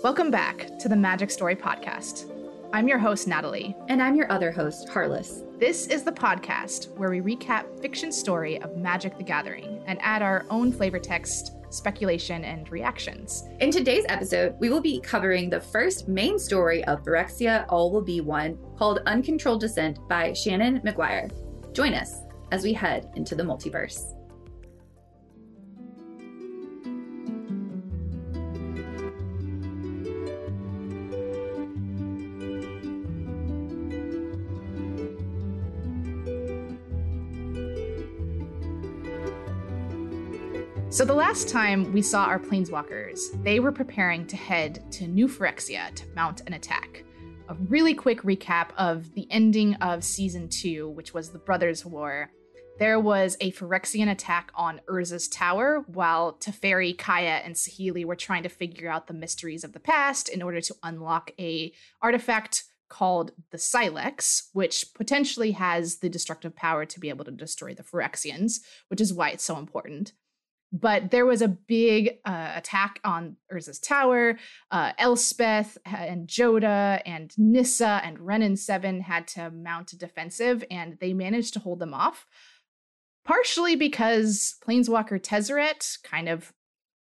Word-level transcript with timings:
Welcome 0.00 0.30
back 0.30 0.78
to 0.78 0.88
the 0.88 0.94
Magic 0.94 1.28
Story 1.28 1.56
Podcast. 1.56 2.30
I'm 2.72 2.86
your 2.86 2.98
host, 2.98 3.26
Natalie. 3.26 3.74
And 3.88 4.00
I'm 4.00 4.14
your 4.14 4.30
other 4.30 4.52
host, 4.52 4.88
Harless. 4.88 5.42
This 5.58 5.88
is 5.88 6.04
the 6.04 6.12
podcast 6.12 6.96
where 6.96 7.10
we 7.10 7.20
recap 7.20 7.80
fiction 7.80 8.12
story 8.12 8.62
of 8.62 8.76
Magic 8.76 9.18
the 9.18 9.24
Gathering 9.24 9.82
and 9.86 9.98
add 10.00 10.22
our 10.22 10.46
own 10.50 10.70
flavor 10.70 11.00
text, 11.00 11.54
speculation, 11.70 12.44
and 12.44 12.70
reactions. 12.70 13.48
In 13.58 13.72
today's 13.72 14.04
episode, 14.08 14.54
we 14.60 14.70
will 14.70 14.80
be 14.80 15.00
covering 15.00 15.50
the 15.50 15.60
first 15.60 16.06
main 16.06 16.38
story 16.38 16.84
of 16.84 17.02
Phyrexia 17.02 17.66
All 17.68 17.90
Will 17.90 18.02
Be 18.02 18.20
One 18.20 18.56
called 18.76 19.00
Uncontrolled 19.06 19.60
Descent 19.60 19.98
by 20.08 20.30
Seanan 20.30 20.80
McGuire. 20.84 21.32
Join 21.74 21.94
us 21.94 22.20
as 22.52 22.62
we 22.62 22.72
head 22.72 23.10
into 23.16 23.34
the 23.34 23.42
multiverse. 23.42 24.14
So, 40.90 41.04
the 41.04 41.12
last 41.12 41.50
time 41.50 41.92
we 41.92 42.00
saw 42.00 42.24
our 42.24 42.38
planeswalkers, 42.38 43.44
they 43.44 43.60
were 43.60 43.70
preparing 43.70 44.26
to 44.28 44.36
head 44.38 44.90
to 44.92 45.06
New 45.06 45.28
Phyrexia 45.28 45.94
to 45.94 46.06
mount 46.16 46.40
an 46.46 46.54
attack. 46.54 47.04
A 47.50 47.54
really 47.54 47.92
quick 47.92 48.22
recap 48.22 48.70
of 48.78 49.12
the 49.12 49.30
ending 49.30 49.74
of 49.76 50.02
season 50.02 50.48
two, 50.48 50.88
which 50.88 51.12
was 51.12 51.28
the 51.28 51.38
Brothers' 51.38 51.84
War. 51.84 52.30
There 52.78 52.98
was 52.98 53.36
a 53.38 53.52
Phyrexian 53.52 54.10
attack 54.10 54.50
on 54.54 54.80
Urza's 54.88 55.28
tower, 55.28 55.84
while 55.88 56.32
Teferi, 56.32 56.96
Kaya, 56.96 57.42
and 57.44 57.54
Saheeli 57.54 58.06
were 58.06 58.16
trying 58.16 58.44
to 58.44 58.48
figure 58.48 58.90
out 58.90 59.08
the 59.08 59.14
mysteries 59.14 59.64
of 59.64 59.74
the 59.74 59.80
past 59.80 60.30
in 60.30 60.40
order 60.40 60.62
to 60.62 60.74
unlock 60.82 61.32
a 61.38 61.70
artifact 62.00 62.64
called 62.88 63.32
the 63.50 63.58
Sylex, 63.58 64.48
which 64.54 64.86
potentially 64.94 65.50
has 65.50 65.96
the 65.96 66.08
destructive 66.08 66.56
power 66.56 66.86
to 66.86 66.98
be 66.98 67.10
able 67.10 67.26
to 67.26 67.30
destroy 67.30 67.74
the 67.74 67.82
Phyrexians, 67.82 68.60
which 68.88 69.02
is 69.02 69.12
why 69.12 69.28
it's 69.28 69.44
so 69.44 69.58
important 69.58 70.14
but 70.72 71.10
there 71.10 71.26
was 71.26 71.40
a 71.40 71.48
big 71.48 72.18
uh, 72.24 72.52
attack 72.54 73.00
on 73.04 73.36
Urza's 73.52 73.78
tower. 73.78 74.38
Uh, 74.70 74.92
Elspeth 74.98 75.78
and 75.84 76.28
Jodah 76.28 77.00
and 77.06 77.32
Nissa 77.38 78.00
and 78.04 78.20
Wrenn 78.20 78.42
and 78.42 78.58
Seven 78.58 79.00
had 79.00 79.26
to 79.28 79.50
mount 79.50 79.92
a 79.92 79.98
defensive, 79.98 80.64
and 80.70 80.98
they 81.00 81.12
managed 81.14 81.54
to 81.54 81.60
hold 81.60 81.78
them 81.78 81.94
off. 81.94 82.26
Partially 83.24 83.76
because 83.76 84.56
Planeswalker 84.66 85.20
Tezzeret 85.20 86.02
kind 86.02 86.28
of 86.28 86.52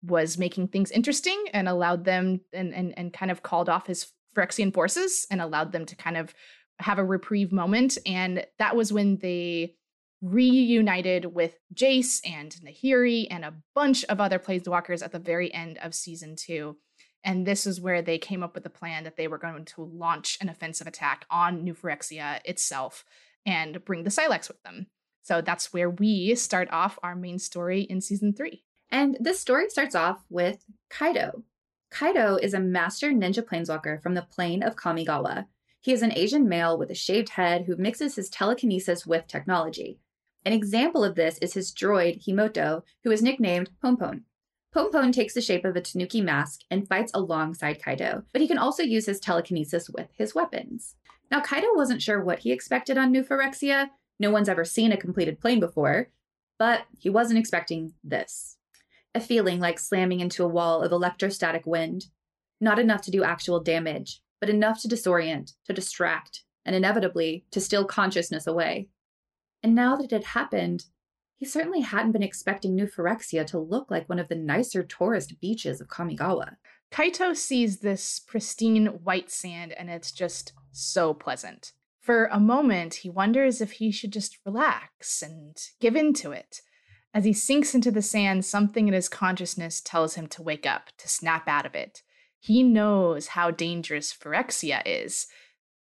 was 0.03 0.37
making 0.37 0.67
things 0.67 0.91
interesting 0.91 1.45
and 1.53 1.69
allowed 1.69 2.05
them 2.05 2.41
and 2.53 2.73
and, 2.73 2.97
and 2.97 3.13
kind 3.13 3.31
of 3.31 3.43
called 3.43 3.69
off 3.69 3.87
his 3.87 4.11
Phyrexian 4.35 4.73
forces 4.73 5.27
and 5.29 5.41
allowed 5.41 5.71
them 5.71 5.85
to 5.85 5.95
kind 5.95 6.17
of 6.17 6.33
have 6.79 6.99
a 6.99 7.03
reprieve 7.03 7.51
moment. 7.51 7.97
And 8.05 8.45
that 8.59 8.75
was 8.75 8.91
when 8.91 9.17
they 9.17 9.75
reunited 10.21 11.25
with 11.25 11.55
Jace 11.73 12.21
and 12.25 12.55
Nahiri 12.63 13.27
and 13.29 13.43
a 13.43 13.55
bunch 13.73 14.03
of 14.05 14.19
other 14.19 14.39
planeswalkers 14.39 15.03
at 15.03 15.11
the 15.11 15.19
very 15.19 15.53
end 15.53 15.79
of 15.79 15.95
season 15.95 16.35
two. 16.35 16.77
And 17.23 17.45
this 17.45 17.67
is 17.67 17.81
where 17.81 18.01
they 18.01 18.17
came 18.17 18.43
up 18.43 18.55
with 18.55 18.63
the 18.63 18.69
plan 18.69 19.03
that 19.03 19.15
they 19.15 19.27
were 19.27 19.37
going 19.37 19.65
to 19.65 19.83
launch 19.83 20.37
an 20.41 20.49
offensive 20.49 20.87
attack 20.87 21.25
on 21.29 21.63
New 21.63 21.73
Phyrexia 21.73 22.39
itself 22.45 23.05
and 23.45 23.83
bring 23.85 24.03
the 24.03 24.09
Sylex 24.09 24.47
with 24.47 24.61
them. 24.63 24.87
So 25.23 25.41
that's 25.41 25.71
where 25.71 25.89
we 25.89 26.33
start 26.35 26.69
off 26.71 26.97
our 27.03 27.15
main 27.15 27.39
story 27.39 27.81
in 27.81 28.01
season 28.01 28.33
three. 28.33 28.63
And 28.89 29.17
this 29.19 29.39
story 29.39 29.69
starts 29.69 29.95
off 29.95 30.23
with 30.29 30.65
Kaito. 30.91 31.43
Kaito 31.91 32.41
is 32.41 32.53
a 32.53 32.59
master 32.59 33.11
ninja 33.11 33.43
planeswalker 33.43 34.01
from 34.01 34.15
the 34.15 34.23
plane 34.23 34.63
of 34.63 34.75
Kamigawa. 34.75 35.45
He 35.79 35.93
is 35.93 36.01
an 36.01 36.13
Asian 36.15 36.47
male 36.47 36.77
with 36.77 36.91
a 36.91 36.95
shaved 36.95 37.29
head 37.29 37.65
who 37.65 37.75
mixes 37.75 38.15
his 38.15 38.29
telekinesis 38.29 39.05
with 39.05 39.27
technology. 39.27 39.99
An 40.43 40.53
example 40.53 41.03
of 41.03 41.15
this 41.15 41.37
is 41.37 41.53
his 41.53 41.71
droid, 41.71 42.25
Himoto, 42.25 42.81
who 43.03 43.11
is 43.11 43.21
nicknamed 43.21 43.69
Pompon. 43.81 44.25
Pompon 44.73 45.11
takes 45.11 45.33
the 45.33 45.41
shape 45.41 45.65
of 45.65 45.75
a 45.75 45.81
Tanuki 45.81 46.21
mask 46.21 46.61
and 46.71 46.87
fights 46.87 47.11
alongside 47.13 47.81
Kaito, 47.81 48.23
but 48.31 48.41
he 48.41 48.47
can 48.47 48.57
also 48.57 48.83
use 48.83 49.05
his 49.05 49.19
telekinesis 49.19 49.89
with 49.89 50.07
his 50.17 50.33
weapons. 50.33 50.95
Now, 51.29 51.41
Kaito 51.41 51.75
wasn't 51.75 52.01
sure 52.01 52.23
what 52.23 52.39
he 52.39 52.51
expected 52.51 52.97
on 52.97 53.11
New 53.11 53.23
Phyrexia. 53.23 53.89
No 54.19 54.31
one's 54.31 54.49
ever 54.49 54.65
seen 54.65 54.91
a 54.91 54.97
completed 54.97 55.39
plane 55.39 55.59
before, 55.59 56.09
but 56.57 56.85
he 56.97 57.09
wasn't 57.09 57.39
expecting 57.39 57.93
this. 58.03 58.57
A 59.13 59.19
feeling 59.19 59.59
like 59.59 59.77
slamming 59.77 60.21
into 60.21 60.43
a 60.43 60.47
wall 60.47 60.81
of 60.81 60.91
electrostatic 60.91 61.65
wind. 61.65 62.05
Not 62.59 62.79
enough 62.79 63.01
to 63.03 63.11
do 63.11 63.23
actual 63.23 63.59
damage, 63.59 64.21
but 64.39 64.49
enough 64.49 64.81
to 64.81 64.87
disorient, 64.87 65.53
to 65.65 65.73
distract, 65.73 66.43
and 66.65 66.75
inevitably 66.75 67.45
to 67.51 67.59
steal 67.59 67.85
consciousness 67.85 68.47
away. 68.47 68.87
And 69.63 69.75
now 69.75 69.95
that 69.95 70.05
it 70.05 70.11
had 70.11 70.23
happened, 70.23 70.85
he 71.37 71.45
certainly 71.45 71.81
hadn't 71.81 72.11
been 72.11 72.23
expecting 72.23 72.75
New 72.75 72.85
Phyrexia 72.85 73.45
to 73.47 73.59
look 73.59 73.89
like 73.89 74.07
one 74.07 74.19
of 74.19 74.27
the 74.27 74.35
nicer 74.35 74.83
tourist 74.83 75.39
beaches 75.39 75.81
of 75.81 75.87
Kamigawa. 75.87 76.57
Kaito 76.91 77.35
sees 77.35 77.79
this 77.79 78.19
pristine 78.19 78.87
white 78.87 79.31
sand 79.31 79.73
and 79.73 79.89
it's 79.89 80.11
just 80.11 80.53
so 80.71 81.13
pleasant. 81.13 81.71
For 81.99 82.25
a 82.25 82.39
moment, 82.39 82.95
he 82.95 83.09
wonders 83.09 83.61
if 83.61 83.73
he 83.73 83.91
should 83.91 84.11
just 84.11 84.39
relax 84.45 85.21
and 85.21 85.55
give 85.79 85.95
in 85.95 86.13
to 86.15 86.31
it. 86.31 86.61
As 87.13 87.25
he 87.25 87.33
sinks 87.33 87.75
into 87.75 87.91
the 87.91 88.01
sand, 88.01 88.45
something 88.45 88.87
in 88.87 88.93
his 88.93 89.09
consciousness 89.09 89.81
tells 89.81 90.15
him 90.15 90.27
to 90.27 90.41
wake 90.41 90.65
up, 90.65 90.89
to 90.97 91.07
snap 91.07 91.47
out 91.47 91.65
of 91.65 91.75
it. 91.75 92.01
He 92.39 92.63
knows 92.63 93.27
how 93.27 93.51
dangerous 93.51 94.13
Phyrexia 94.13 94.81
is. 94.85 95.27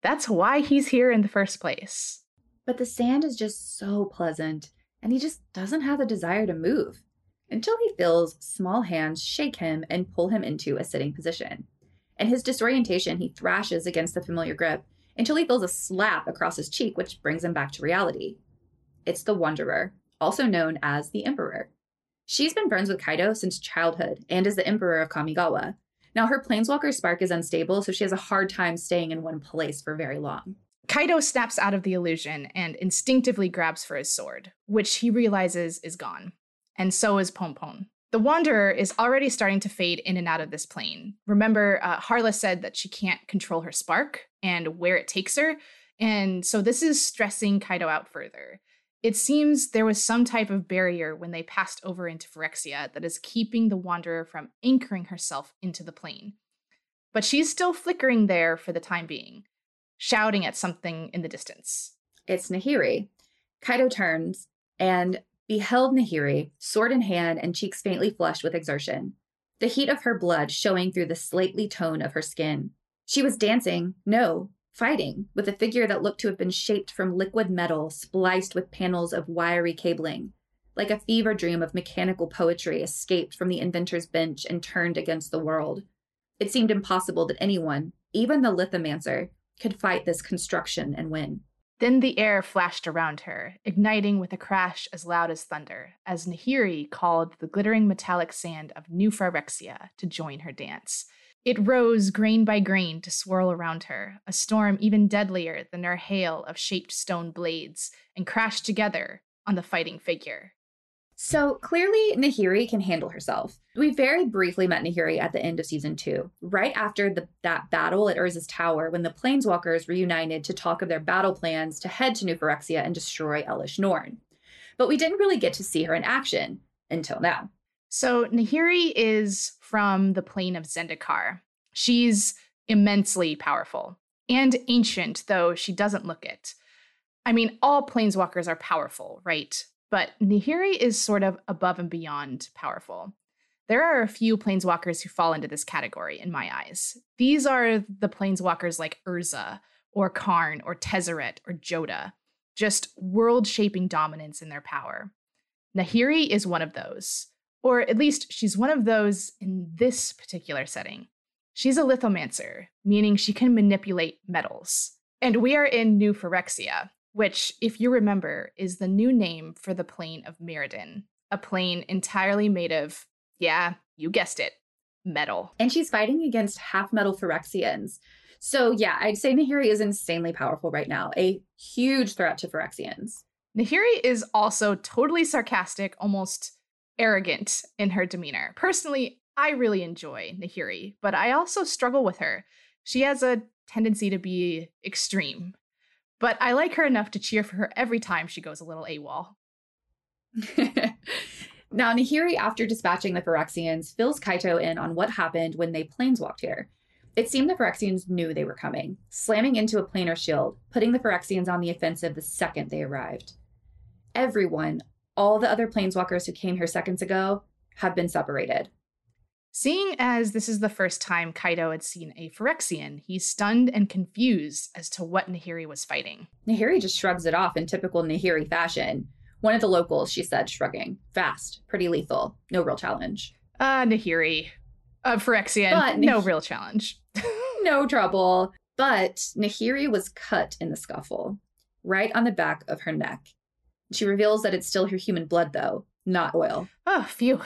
That's 0.01 0.29
why 0.29 0.59
he's 0.59 0.89
here 0.89 1.11
in 1.11 1.21
the 1.21 1.27
first 1.27 1.59
place. 1.59 2.20
But 2.71 2.77
the 2.77 2.85
sand 2.85 3.25
is 3.25 3.35
just 3.35 3.77
so 3.77 4.05
pleasant, 4.05 4.69
and 5.03 5.11
he 5.11 5.19
just 5.19 5.41
doesn't 5.51 5.81
have 5.81 5.99
the 5.99 6.05
desire 6.05 6.47
to 6.47 6.53
move 6.53 7.03
until 7.49 7.75
he 7.83 7.93
feels 7.97 8.37
small 8.39 8.83
hands 8.83 9.21
shake 9.21 9.57
him 9.57 9.83
and 9.89 10.13
pull 10.13 10.29
him 10.29 10.41
into 10.41 10.77
a 10.77 10.85
sitting 10.85 11.11
position. 11.11 11.67
In 12.17 12.27
his 12.27 12.41
disorientation, 12.41 13.17
he 13.17 13.27
thrashes 13.27 13.85
against 13.85 14.13
the 14.13 14.21
familiar 14.21 14.53
grip 14.53 14.85
until 15.17 15.35
he 15.35 15.43
feels 15.43 15.63
a 15.63 15.67
slap 15.67 16.29
across 16.29 16.55
his 16.55 16.69
cheek, 16.69 16.97
which 16.97 17.21
brings 17.21 17.43
him 17.43 17.51
back 17.51 17.73
to 17.73 17.81
reality. 17.81 18.37
It's 19.05 19.23
the 19.23 19.33
Wanderer, 19.33 19.91
also 20.21 20.45
known 20.45 20.79
as 20.81 21.09
the 21.09 21.25
Emperor. 21.25 21.71
She's 22.25 22.53
been 22.53 22.69
friends 22.69 22.87
with 22.87 23.01
Kaito 23.01 23.35
since 23.35 23.59
childhood 23.59 24.23
and 24.29 24.47
is 24.47 24.55
the 24.55 24.65
Emperor 24.65 25.01
of 25.01 25.09
Kamigawa. 25.09 25.75
Now, 26.15 26.27
her 26.27 26.41
planeswalker 26.41 26.93
spark 26.93 27.21
is 27.21 27.31
unstable, 27.31 27.81
so 27.81 27.91
she 27.91 28.05
has 28.05 28.13
a 28.13 28.27
hard 28.31 28.49
time 28.49 28.77
staying 28.77 29.11
in 29.11 29.23
one 29.23 29.41
place 29.41 29.81
for 29.81 29.93
very 29.97 30.19
long. 30.19 30.55
Kaito 30.87 31.21
snaps 31.21 31.57
out 31.57 31.73
of 31.73 31.83
the 31.83 31.93
illusion 31.93 32.47
and 32.55 32.75
instinctively 32.75 33.49
grabs 33.49 33.85
for 33.85 33.95
his 33.95 34.11
sword, 34.13 34.51
which 34.65 34.95
he 34.95 35.09
realizes 35.09 35.79
is 35.79 35.95
gone. 35.95 36.33
And 36.77 36.93
so 36.93 37.17
is 37.17 37.31
Pompon. 37.31 37.87
The 38.11 38.19
Wanderer 38.19 38.71
is 38.71 38.93
already 38.99 39.29
starting 39.29 39.61
to 39.61 39.69
fade 39.69 39.99
in 39.99 40.17
and 40.17 40.27
out 40.27 40.41
of 40.41 40.51
this 40.51 40.65
plane. 40.65 41.13
Remember, 41.27 41.79
uh, 41.81 41.97
Harless 41.97 42.39
said 42.39 42.61
that 42.61 42.75
she 42.75 42.89
can't 42.89 43.25
control 43.27 43.61
her 43.61 43.71
spark 43.71 44.27
and 44.43 44.79
where 44.79 44.97
it 44.97 45.07
takes 45.07 45.37
her. 45.37 45.55
And 45.97 46.45
so 46.45 46.61
this 46.61 46.83
is 46.83 47.05
stressing 47.05 47.61
Kaito 47.61 47.87
out 47.87 48.09
further. 48.09 48.59
It 49.01 49.15
seems 49.15 49.69
there 49.69 49.85
was 49.85 50.03
some 50.03 50.25
type 50.25 50.49
of 50.49 50.67
barrier 50.67 51.15
when 51.15 51.31
they 51.31 51.43
passed 51.43 51.79
over 51.83 52.07
into 52.07 52.27
Phyrexia 52.27 52.91
that 52.93 53.05
is 53.05 53.17
keeping 53.17 53.69
the 53.69 53.77
Wanderer 53.77 54.25
from 54.25 54.49
anchoring 54.61 55.05
herself 55.05 55.53
into 55.61 55.83
the 55.83 55.93
plane. 55.93 56.33
But 57.13 57.23
she's 57.23 57.49
still 57.49 57.73
flickering 57.73 58.27
there 58.27 58.57
for 58.57 58.73
the 58.73 58.79
time 58.79 59.05
being 59.05 59.43
shouting 60.03 60.43
at 60.43 60.57
something 60.57 61.11
in 61.13 61.21
the 61.21 61.29
distance. 61.29 61.91
It's 62.25 62.49
Nahiri. 62.49 63.09
Kaito 63.63 63.87
turns 63.87 64.47
and 64.79 65.21
beheld 65.47 65.93
Nahiri, 65.93 66.49
sword 66.57 66.91
in 66.91 67.03
hand 67.03 67.37
and 67.39 67.53
cheeks 67.53 67.83
faintly 67.83 68.09
flushed 68.09 68.43
with 68.43 68.55
exertion, 68.55 69.13
the 69.59 69.67
heat 69.67 69.89
of 69.89 70.01
her 70.01 70.17
blood 70.17 70.49
showing 70.49 70.91
through 70.91 71.05
the 71.05 71.15
slightly 71.15 71.67
tone 71.67 72.01
of 72.01 72.13
her 72.13 72.21
skin. 72.23 72.71
She 73.05 73.21
was 73.21 73.37
dancing, 73.37 73.93
no, 74.03 74.49
fighting, 74.73 75.27
with 75.35 75.47
a 75.47 75.53
figure 75.53 75.85
that 75.85 76.01
looked 76.01 76.21
to 76.21 76.29
have 76.29 76.37
been 76.37 76.49
shaped 76.49 76.89
from 76.89 77.15
liquid 77.15 77.51
metal 77.51 77.91
spliced 77.91 78.55
with 78.55 78.71
panels 78.71 79.13
of 79.13 79.29
wiry 79.29 79.75
cabling, 79.75 80.33
like 80.75 80.89
a 80.89 80.97
fever 81.01 81.35
dream 81.35 81.61
of 81.61 81.75
mechanical 81.75 82.25
poetry 82.25 82.81
escaped 82.81 83.35
from 83.35 83.49
the 83.49 83.59
inventor's 83.59 84.07
bench 84.07 84.47
and 84.49 84.63
turned 84.63 84.97
against 84.97 85.29
the 85.29 85.37
world. 85.37 85.83
It 86.39 86.51
seemed 86.51 86.71
impossible 86.71 87.27
that 87.27 87.37
anyone, 87.39 87.93
even 88.13 88.41
the 88.41 88.49
lithomancer, 88.49 89.29
could 89.61 89.79
fight 89.79 90.05
this 90.05 90.21
construction 90.21 90.95
and 90.97 91.11
win. 91.11 91.41
Then 91.79 91.99
the 91.99 92.19
air 92.19 92.41
flashed 92.41 92.87
around 92.87 93.21
her, 93.21 93.55
igniting 93.65 94.19
with 94.19 94.33
a 94.33 94.37
crash 94.37 94.87
as 94.93 95.05
loud 95.05 95.31
as 95.31 95.43
thunder, 95.43 95.93
as 96.05 96.27
Nahiri 96.27 96.89
called 96.89 97.33
the 97.39 97.47
glittering 97.47 97.87
metallic 97.87 98.33
sand 98.33 98.71
of 98.75 98.89
New 98.89 99.09
Phyrexia 99.09 99.89
to 99.97 100.05
join 100.05 100.41
her 100.41 100.51
dance. 100.51 101.05
It 101.43 101.65
rose 101.65 102.11
grain 102.11 102.45
by 102.45 102.59
grain 102.59 103.01
to 103.01 103.09
swirl 103.09 103.51
around 103.51 103.85
her, 103.85 104.21
a 104.27 104.31
storm 104.31 104.77
even 104.79 105.07
deadlier 105.07 105.65
than 105.71 105.83
her 105.83 105.95
hail 105.95 106.43
of 106.43 106.55
shaped 106.55 106.91
stone 106.91 107.31
blades, 107.31 107.89
and 108.15 108.27
crashed 108.27 108.63
together 108.63 109.23
on 109.47 109.55
the 109.55 109.63
fighting 109.63 109.97
figure. 109.97 110.53
So 111.23 111.53
clearly, 111.53 112.15
Nahiri 112.17 112.67
can 112.67 112.81
handle 112.81 113.09
herself. 113.09 113.59
We 113.75 113.93
very 113.93 114.25
briefly 114.25 114.65
met 114.65 114.83
Nahiri 114.83 115.19
at 115.19 115.31
the 115.33 115.39
end 115.39 115.59
of 115.59 115.67
season 115.67 115.95
two, 115.95 116.31
right 116.41 116.75
after 116.75 117.13
the, 117.13 117.27
that 117.43 117.69
battle 117.69 118.09
at 118.09 118.17
Urza's 118.17 118.47
Tower 118.47 118.89
when 118.89 119.03
the 119.03 119.11
Planeswalkers 119.11 119.87
reunited 119.87 120.43
to 120.45 120.53
talk 120.53 120.81
of 120.81 120.89
their 120.89 120.99
battle 120.99 121.35
plans 121.35 121.79
to 121.81 121.87
head 121.87 122.15
to 122.15 122.25
New 122.25 122.35
Phyrexia 122.35 122.83
and 122.83 122.95
destroy 122.95 123.43
Elish 123.43 123.77
Norn. 123.77 124.17
But 124.79 124.87
we 124.87 124.97
didn't 124.97 125.19
really 125.19 125.37
get 125.37 125.53
to 125.53 125.63
see 125.63 125.83
her 125.83 125.93
in 125.93 126.03
action 126.03 126.61
until 126.89 127.19
now. 127.19 127.51
So 127.89 128.25
Nahiri 128.25 128.91
is 128.95 129.51
from 129.59 130.13
the 130.13 130.23
plane 130.23 130.55
of 130.55 130.63
Zendikar. 130.63 131.41
She's 131.71 132.33
immensely 132.67 133.35
powerful 133.35 133.99
and 134.27 134.55
ancient, 134.69 135.25
though 135.27 135.53
she 135.53 135.71
doesn't 135.71 136.07
look 136.07 136.25
it. 136.25 136.55
I 137.27 137.31
mean, 137.31 137.59
all 137.61 137.85
planeswalkers 137.85 138.47
are 138.47 138.55
powerful, 138.55 139.21
right? 139.23 139.63
But 139.91 140.11
Nahiri 140.21 140.77
is 140.77 140.99
sort 140.99 141.21
of 141.21 141.37
above 141.47 141.77
and 141.77 141.89
beyond 141.89 142.49
powerful. 142.55 143.13
There 143.67 143.83
are 143.83 144.01
a 144.01 144.07
few 144.07 144.37
planeswalkers 144.37 145.01
who 145.01 145.09
fall 145.09 145.33
into 145.33 145.47
this 145.47 145.63
category 145.63 146.19
in 146.19 146.31
my 146.31 146.49
eyes. 146.53 146.97
These 147.17 147.45
are 147.45 147.79
the 147.79 148.09
planeswalkers 148.09 148.79
like 148.79 148.99
Urza, 149.07 149.59
or 149.91 150.09
Karn, 150.09 150.61
or 150.65 150.75
Tezzeret, 150.75 151.37
or 151.45 151.53
Jodah, 151.53 152.13
just 152.55 152.89
world 152.97 153.45
shaping 153.45 153.87
dominance 153.87 154.41
in 154.41 154.49
their 154.49 154.61
power. 154.61 155.11
Nahiri 155.77 156.27
is 156.27 156.47
one 156.47 156.61
of 156.61 156.73
those, 156.73 157.27
or 157.61 157.81
at 157.81 157.97
least 157.97 158.31
she's 158.31 158.57
one 158.57 158.69
of 158.69 158.85
those 158.85 159.33
in 159.39 159.69
this 159.75 160.13
particular 160.13 160.65
setting. 160.65 161.07
She's 161.53 161.77
a 161.77 161.83
lithomancer, 161.83 162.67
meaning 162.85 163.15
she 163.15 163.33
can 163.33 163.53
manipulate 163.53 164.19
metals. 164.27 164.93
And 165.21 165.37
we 165.37 165.55
are 165.55 165.65
in 165.65 165.97
New 165.97 166.13
Phyrexia, 166.13 166.89
which, 167.13 167.53
if 167.61 167.79
you 167.79 167.89
remember, 167.91 168.51
is 168.57 168.77
the 168.77 168.87
new 168.87 169.11
name 169.11 169.53
for 169.57 169.73
the 169.73 169.83
plane 169.83 170.23
of 170.25 170.37
Mirrodin, 170.39 171.03
a 171.29 171.37
plane 171.37 171.85
entirely 171.87 172.49
made 172.49 172.71
of, 172.71 173.05
yeah, 173.39 173.75
you 173.97 174.09
guessed 174.09 174.39
it, 174.39 174.53
metal. 175.05 175.53
And 175.59 175.71
she's 175.71 175.89
fighting 175.89 176.23
against 176.23 176.57
half 176.57 176.93
metal 176.93 177.15
Phyrexians. 177.15 177.99
So, 178.39 178.71
yeah, 178.71 178.97
I'd 178.99 179.17
say 179.17 179.33
Nahiri 179.33 179.67
is 179.67 179.81
insanely 179.81 180.33
powerful 180.33 180.71
right 180.71 180.87
now, 180.87 181.11
a 181.15 181.41
huge 181.57 182.15
threat 182.15 182.39
to 182.39 182.47
Phyrexians. 182.47 183.23
Nahiri 183.57 183.99
is 184.03 184.25
also 184.33 184.75
totally 184.75 185.25
sarcastic, 185.25 185.95
almost 185.99 186.53
arrogant 186.97 187.63
in 187.77 187.91
her 187.91 188.05
demeanor. 188.05 188.53
Personally, 188.55 189.19
I 189.37 189.51
really 189.51 189.83
enjoy 189.83 190.35
Nahiri, 190.39 190.95
but 191.01 191.13
I 191.13 191.31
also 191.31 191.63
struggle 191.63 192.03
with 192.03 192.17
her. 192.17 192.45
She 192.83 193.01
has 193.01 193.21
a 193.21 193.43
tendency 193.67 194.09
to 194.09 194.17
be 194.17 194.69
extreme, 194.85 195.53
but 196.21 196.37
I 196.39 196.53
like 196.53 196.75
her 196.75 196.85
enough 196.85 197.11
to 197.11 197.19
cheer 197.19 197.43
for 197.43 197.57
her 197.57 197.73
every 197.75 197.99
time 197.99 198.27
she 198.27 198.39
goes 198.41 198.61
a 198.61 198.63
little 198.63 198.85
AWOL. 198.85 199.35
now, 201.71 201.93
Nahiri, 201.93 202.37
after 202.37 202.65
dispatching 202.65 203.15
the 203.15 203.21
Phyrexians, 203.21 203.95
fills 203.95 204.19
Kaito 204.19 204.61
in 204.61 204.77
on 204.77 204.95
what 204.95 205.09
happened 205.09 205.55
when 205.55 205.71
they 205.71 205.83
planeswalked 205.83 206.39
here. 206.39 206.69
It 207.15 207.29
seemed 207.29 207.49
the 207.49 207.55
Phyrexians 207.55 208.07
knew 208.07 208.33
they 208.33 208.45
were 208.45 208.53
coming, 208.53 208.97
slamming 209.09 209.57
into 209.57 209.79
a 209.79 209.85
planar 209.85 210.15
shield, 210.15 210.57
putting 210.71 210.93
the 210.93 210.99
Phyrexians 210.99 211.49
on 211.49 211.59
the 211.59 211.71
offensive 211.71 212.15
the 212.15 212.21
second 212.21 212.69
they 212.69 212.83
arrived. 212.83 213.33
Everyone, 214.15 214.81
all 215.17 215.39
the 215.39 215.49
other 215.51 215.67
planeswalkers 215.67 216.25
who 216.25 216.31
came 216.31 216.55
here 216.55 216.67
seconds 216.67 217.01
ago, 217.01 217.43
have 217.75 217.95
been 217.95 218.07
separated. 218.07 218.69
Seeing 219.53 219.95
as 219.99 220.31
this 220.31 220.47
is 220.47 220.59
the 220.61 220.69
first 220.69 221.01
time 221.01 221.33
Kaito 221.33 221.71
had 221.71 221.83
seen 221.83 222.13
a 222.15 222.29
Phyrexian, 222.29 223.01
he's 223.05 223.27
stunned 223.27 223.69
and 223.73 223.89
confused 223.89 224.69
as 224.75 224.89
to 224.91 225.03
what 225.03 225.29
Nahiri 225.29 225.65
was 225.65 225.83
fighting. 225.83 226.27
Nahiri 226.47 226.79
just 226.79 226.97
shrugs 226.97 227.25
it 227.25 227.33
off 227.33 227.57
in 227.57 227.65
typical 227.65 228.01
Nahiri 228.01 228.49
fashion. 228.49 229.09
One 229.41 229.53
of 229.53 229.59
the 229.61 229.67
locals, 229.67 230.11
she 230.11 230.23
said, 230.23 230.49
shrugging. 230.49 230.99
Fast, 231.13 231.61
pretty 231.67 231.89
lethal, 231.89 232.37
no 232.49 232.61
real 232.61 232.77
challenge. 232.77 233.33
Uh, 233.59 233.83
Nahiri. 233.83 234.47
A 235.03 235.17
Phyrexian, 235.17 235.71
but 235.71 235.97
no 235.97 236.19
Nah- 236.19 236.25
real 236.25 236.41
challenge. 236.41 236.99
no 237.61 237.85
trouble. 237.85 238.53
But 238.77 239.17
Nahiri 239.35 239.91
was 239.91 240.09
cut 240.09 240.55
in 240.61 240.69
the 240.69 240.77
scuffle, 240.77 241.39
right 241.83 242.11
on 242.15 242.23
the 242.23 242.31
back 242.31 242.63
of 242.69 242.81
her 242.81 242.91
neck. 242.93 243.19
She 243.91 244.05
reveals 244.05 244.43
that 244.43 244.53
it's 244.53 244.67
still 244.67 244.87
her 244.87 244.95
human 244.97 245.25
blood, 245.25 245.51
though, 245.51 245.85
not 246.05 246.33
oil. 246.35 246.69
Oh, 246.87 247.03
phew. 247.09 247.41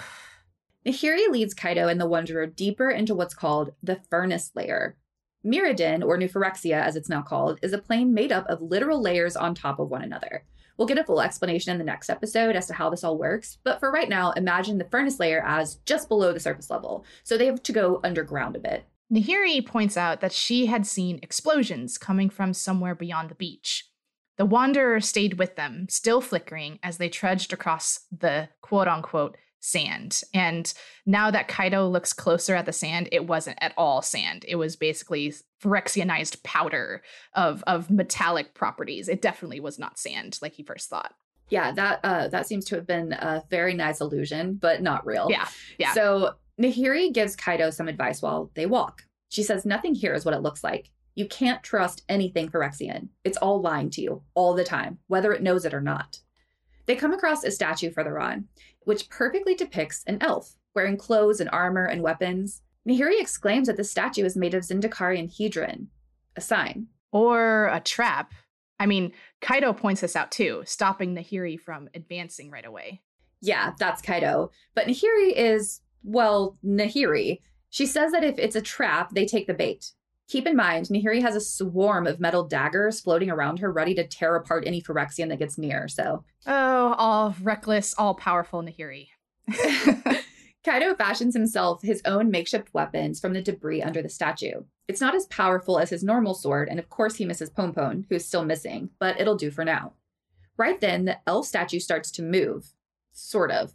Nahiri 0.86 1.28
leads 1.30 1.56
Kaito 1.56 1.90
and 1.90 2.00
the 2.00 2.06
Wanderer 2.06 2.46
deeper 2.46 2.92
into 2.92 3.16
what's 3.16 3.34
called 3.34 3.74
the 3.82 4.00
Furnace 4.12 4.52
Layer. 4.54 4.96
Mirrodin, 5.44 6.04
or 6.04 6.16
New 6.16 6.30
Phyrexia 6.30 6.80
as 6.80 6.96
it's 6.96 7.10
now 7.10 7.24
called, 7.24 7.60
is 7.64 7.74
a 7.74 7.80
plane 7.80 8.14
made 8.14 8.32
up 8.32 8.46
of 8.48 8.62
literal 8.62 9.02
layers 9.02 9.36
on 9.36 9.56
top 9.56 9.80
of 9.80 9.90
one 9.90 10.04
another. 10.04 10.46
We'll 10.78 10.88
get 10.88 11.00
a 11.00 11.04
full 11.04 11.22
explanation 11.22 11.72
in 11.72 11.80
the 11.80 11.84
next 11.84 12.10
episode 12.10 12.56
as 12.56 12.68
to 12.68 12.74
how 12.74 12.92
this 12.92 13.04
all 13.04 13.18
works, 13.18 13.58
but 13.64 13.80
for 13.80 13.92
right 13.92 14.10
now, 14.10 14.32
imagine 14.34 14.78
the 14.78 14.88
furnace 14.92 15.20
layer 15.20 15.44
as 15.44 15.76
just 15.86 16.08
below 16.08 16.34
the 16.34 16.40
surface 16.40 16.70
level, 16.70 17.04
so 17.24 17.36
they 17.36 17.48
have 17.48 17.64
to 17.64 17.72
go 17.72 18.00
underground 18.04 18.56
a 18.56 18.60
bit. 18.60 18.86
Nahiri 19.12 19.66
points 19.66 19.98
out 19.98 20.22
that 20.22 20.34
she 20.34 20.68
had 20.68 20.86
seen 20.86 21.20
explosions 21.24 21.98
coming 21.98 22.30
from 22.30 22.54
somewhere 22.54 22.94
beyond 22.94 23.30
the 23.30 23.36
beach. 23.36 23.90
The 24.38 24.46
Wanderer 24.46 25.00
stayed 25.00 25.40
with 25.40 25.56
them, 25.56 25.88
still 25.90 26.22
flickering, 26.22 26.78
as 26.84 26.98
they 26.98 27.10
trudged 27.10 27.54
across 27.54 28.02
the 28.12 28.50
quote 28.62 28.88
unquote 28.88 29.38
sand. 29.66 30.22
And 30.34 30.72
now 31.06 31.32
that 31.32 31.48
Kaito 31.48 31.92
looks 31.92 32.14
closer 32.14 32.56
at 32.56 32.66
the 32.66 32.74
sand, 32.74 33.10
it 33.12 33.26
wasn't 33.26 33.58
at 33.62 33.74
all 33.78 34.02
sand. 34.02 34.46
It 34.48 34.58
was 34.58 34.76
basically 34.76 35.34
Phyrexianized 35.62 36.44
powder 36.44 37.02
of 37.34 37.64
of 37.66 37.90
metallic 37.90 38.54
properties. 38.54 39.10
It 39.10 39.22
definitely 39.22 39.60
was 39.60 39.80
not 39.80 39.98
sand 39.98 40.38
like 40.42 40.54
he 40.54 40.64
first 40.64 40.90
thought. 40.90 41.16
Yeah, 41.50 41.72
that 41.72 42.00
uh 42.04 42.28
that 42.28 42.48
seems 42.48 42.66
to 42.66 42.76
have 42.76 42.86
been 42.86 43.14
a 43.14 43.44
very 43.50 43.74
nice 43.74 44.02
illusion, 44.02 44.56
but 44.56 44.82
not 44.82 45.06
real. 45.06 45.28
Yeah. 45.30 45.48
Yeah. 45.80 45.94
So 45.94 46.36
Nahiri 46.62 47.12
gives 47.12 47.36
Kaito 47.36 47.74
some 47.74 47.88
advice 47.88 48.22
while 48.22 48.52
they 48.54 48.68
walk. 48.68 49.04
She 49.30 49.44
says 49.44 49.66
nothing 49.66 49.96
here 49.96 50.14
is 50.14 50.26
what 50.26 50.36
it 50.36 50.42
looks 50.42 50.64
like. 50.64 50.92
You 51.16 51.28
can't 51.28 51.64
trust 51.64 52.04
anything 52.08 52.50
Phyrexian. 52.50 53.10
It's 53.24 53.38
all 53.38 53.62
lying 53.62 53.90
to 53.92 54.02
you 54.02 54.22
all 54.36 54.54
the 54.54 54.64
time, 54.64 55.00
whether 55.08 55.34
it 55.34 55.42
knows 55.42 55.66
it 55.66 55.74
or 55.74 55.82
not. 55.82 56.20
They 56.86 56.96
come 56.96 57.14
across 57.14 57.44
a 57.44 57.52
statue 57.52 57.92
further 57.92 58.20
on, 58.20 58.48
which 58.86 59.10
perfectly 59.10 59.54
depicts 59.54 60.04
an 60.08 60.18
elf 60.22 60.56
wearing 60.74 60.98
clothes 60.98 61.40
and 61.40 61.50
armor 61.52 61.86
and 61.86 62.02
weapons. 62.02 62.62
Nahiri 62.88 63.20
exclaims 63.20 63.68
that 63.68 63.78
the 63.78 63.84
statue 63.84 64.26
is 64.26 64.36
made 64.38 64.54
of 64.54 64.64
Zendikarian 64.64 65.30
hedron, 65.30 65.88
a 66.36 66.42
sign. 66.42 66.88
Or 67.12 67.68
a 67.68 67.80
trap. 67.80 68.34
I 68.80 68.86
mean, 68.86 69.14
Kaito 69.42 69.76
points 69.76 70.02
this 70.02 70.16
out 70.16 70.32
too, 70.32 70.62
stopping 70.66 71.16
Nahiri 71.16 71.60
from 71.60 71.90
advancing 71.94 72.52
right 72.52 72.66
away. 72.66 73.02
Yeah, 73.42 73.74
that's 73.80 74.02
Kaito. 74.02 74.50
But 74.76 74.88
Nahiri 74.88 75.34
is, 75.36 75.82
well, 76.04 76.58
Nahiri. 76.64 77.40
She 77.70 77.86
says 77.86 78.12
that 78.12 78.24
if 78.24 78.38
it's 78.38 78.56
a 78.56 78.62
trap, 78.62 79.12
they 79.14 79.26
take 79.26 79.48
the 79.48 79.54
bait. 79.54 79.92
Keep 80.28 80.48
in 80.48 80.56
mind, 80.56 80.88
Nahiri 80.88 81.22
has 81.22 81.36
a 81.36 81.42
swarm 81.42 82.08
of 82.08 82.20
metal 82.20 82.44
daggers 82.44 83.00
floating 83.00 83.30
around 83.30 83.60
her, 83.60 83.72
ready 83.72 83.94
to 83.94 84.08
tear 84.08 84.36
apart 84.36 84.64
any 84.66 84.82
Phyrexian 84.82 85.30
that 85.30 85.40
gets 85.40 85.58
near. 85.58 85.88
So, 85.88 86.24
oh, 86.48 86.96
all 86.98 87.36
reckless, 87.42 87.94
all 87.98 88.16
powerful 88.16 88.64
Nahiri. 88.64 89.10
Kaito 90.66 90.98
fashions 90.98 91.36
himself 91.36 91.84
his 91.84 92.02
own 92.06 92.32
makeshift 92.32 92.74
weapons 92.74 93.20
from 93.20 93.34
the 93.34 93.42
debris 93.42 93.84
under 93.84 94.02
the 94.02 94.10
statue. 94.10 94.64
It's 94.88 95.02
not 95.02 95.14
as 95.14 95.28
powerful 95.28 95.78
as 95.78 95.92
his 95.92 96.04
normal 96.04 96.34
sword, 96.34 96.70
and 96.70 96.80
of 96.80 96.90
course 96.90 97.16
he 97.16 97.26
misses 97.26 97.52
Pompon, 97.52 98.08
who's 98.10 98.26
still 98.26 98.44
missing, 98.44 98.90
but 99.00 99.20
it'll 99.20 99.36
do 99.36 99.52
for 99.52 99.64
now. 99.64 99.94
Right 100.58 100.82
then, 100.82 101.06
the 101.06 101.20
elf 101.28 101.46
statue 101.46 101.80
starts 101.80 102.10
to 102.12 102.24
move. 102.24 102.74
Sort 103.14 103.52
of. 103.52 103.74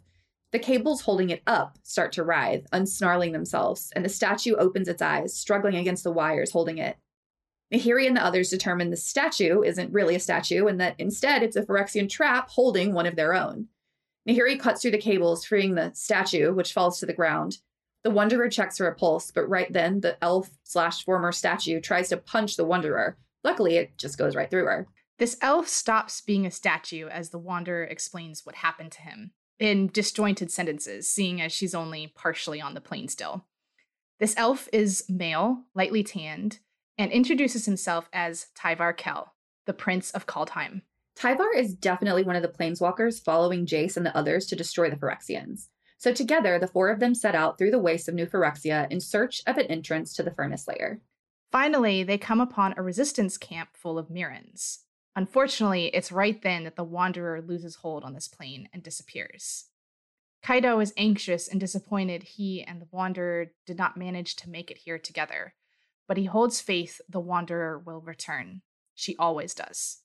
The 0.51 0.59
cables 0.59 1.01
holding 1.01 1.29
it 1.29 1.43
up 1.47 1.77
start 1.83 2.11
to 2.13 2.23
writhe, 2.23 2.67
unsnarling 2.73 3.31
themselves, 3.31 3.91
and 3.95 4.03
the 4.03 4.09
statue 4.09 4.55
opens 4.55 4.89
its 4.89 5.01
eyes, 5.01 5.33
struggling 5.33 5.75
against 5.75 6.03
the 6.03 6.11
wires 6.11 6.51
holding 6.51 6.77
it. 6.77 6.97
Nahiri 7.73 8.05
and 8.05 8.17
the 8.17 8.25
others 8.25 8.49
determine 8.49 8.89
the 8.89 8.97
statue 8.97 9.61
isn't 9.61 9.93
really 9.93 10.15
a 10.15 10.19
statue 10.19 10.67
and 10.67 10.79
that 10.81 10.95
instead 10.97 11.41
it's 11.41 11.55
a 11.55 11.63
Phyrexian 11.63 12.09
trap 12.09 12.49
holding 12.49 12.93
one 12.93 13.05
of 13.05 13.15
their 13.15 13.33
own. 13.33 13.67
Nahiri 14.27 14.59
cuts 14.59 14.81
through 14.81 14.91
the 14.91 14.97
cables, 14.97 15.45
freeing 15.45 15.75
the 15.75 15.91
statue, 15.93 16.53
which 16.53 16.73
falls 16.73 16.99
to 16.99 17.05
the 17.05 17.13
ground. 17.13 17.59
The 18.03 18.11
Wanderer 18.11 18.49
checks 18.49 18.77
for 18.77 18.87
a 18.87 18.95
pulse, 18.95 19.31
but 19.31 19.47
right 19.47 19.71
then 19.71 20.01
the 20.01 20.21
elf 20.21 20.49
slash 20.63 21.05
former 21.05 21.31
statue 21.31 21.79
tries 21.79 22.09
to 22.09 22.17
punch 22.17 22.57
the 22.57 22.65
Wanderer. 22.65 23.17
Luckily, 23.45 23.77
it 23.77 23.97
just 23.97 24.17
goes 24.17 24.35
right 24.35 24.49
through 24.49 24.65
her. 24.65 24.87
This 25.17 25.37
elf 25.41 25.69
stops 25.69 26.19
being 26.19 26.45
a 26.45 26.51
statue 26.51 27.07
as 27.07 27.29
the 27.29 27.39
Wanderer 27.39 27.83
explains 27.83 28.45
what 28.45 28.55
happened 28.55 28.91
to 28.93 29.01
him 29.01 29.31
in 29.61 29.87
disjointed 29.87 30.51
sentences, 30.51 31.07
seeing 31.07 31.39
as 31.39 31.51
she's 31.51 31.75
only 31.75 32.11
partially 32.15 32.59
on 32.59 32.73
the 32.73 32.81
plane 32.81 33.07
still. 33.07 33.45
This 34.19 34.33
elf 34.35 34.67
is 34.73 35.05
male, 35.07 35.63
lightly 35.75 36.03
tanned, 36.03 36.59
and 36.97 37.11
introduces 37.11 37.65
himself 37.65 38.09
as 38.11 38.47
Tyvar 38.57 38.97
Kell, 38.97 39.33
the 39.65 39.73
Prince 39.73 40.11
of 40.11 40.25
Kaldheim. 40.25 40.81
Tyvar 41.17 41.55
is 41.55 41.75
definitely 41.75 42.23
one 42.23 42.35
of 42.35 42.41
the 42.41 42.47
planeswalkers 42.47 43.23
following 43.23 43.65
Jace 43.65 43.97
and 43.97 44.05
the 44.05 44.15
others 44.17 44.47
to 44.47 44.55
destroy 44.55 44.89
the 44.89 44.95
Phyrexians. 44.95 45.67
So 45.97 46.11
together, 46.11 46.57
the 46.57 46.67
four 46.67 46.89
of 46.89 46.99
them 46.99 47.13
set 47.13 47.35
out 47.35 47.57
through 47.57 47.71
the 47.71 47.79
wastes 47.79 48.07
of 48.07 48.15
New 48.15 48.25
Phyrexia 48.25 48.89
in 48.89 48.99
search 48.99 49.43
of 49.45 49.57
an 49.57 49.67
entrance 49.67 50.15
to 50.15 50.23
the 50.23 50.31
furnace 50.31 50.67
layer. 50.67 51.01
Finally, 51.51 52.03
they 52.03 52.17
come 52.17 52.41
upon 52.41 52.73
a 52.75 52.81
resistance 52.81 53.37
camp 53.37 53.69
full 53.73 53.99
of 53.99 54.09
Mirrans. 54.09 54.79
Unfortunately, 55.15 55.87
it's 55.87 56.11
right 56.11 56.41
then 56.41 56.63
that 56.63 56.75
the 56.75 56.83
Wanderer 56.83 57.41
loses 57.41 57.75
hold 57.75 58.03
on 58.03 58.13
this 58.13 58.27
plane 58.27 58.69
and 58.71 58.81
disappears. 58.81 59.65
Kaito 60.43 60.81
is 60.81 60.93
anxious 60.97 61.47
and 61.47 61.59
disappointed 61.59 62.23
he 62.23 62.63
and 62.63 62.81
the 62.81 62.87
Wanderer 62.91 63.51
did 63.65 63.77
not 63.77 63.97
manage 63.97 64.35
to 64.37 64.49
make 64.49 64.71
it 64.71 64.79
here 64.79 64.97
together, 64.97 65.53
but 66.07 66.17
he 66.17 66.25
holds 66.25 66.61
faith 66.61 67.01
the 67.09 67.19
Wanderer 67.19 67.77
will 67.77 68.01
return. 68.01 68.61
She 68.95 69.15
always 69.17 69.53
does. 69.53 70.01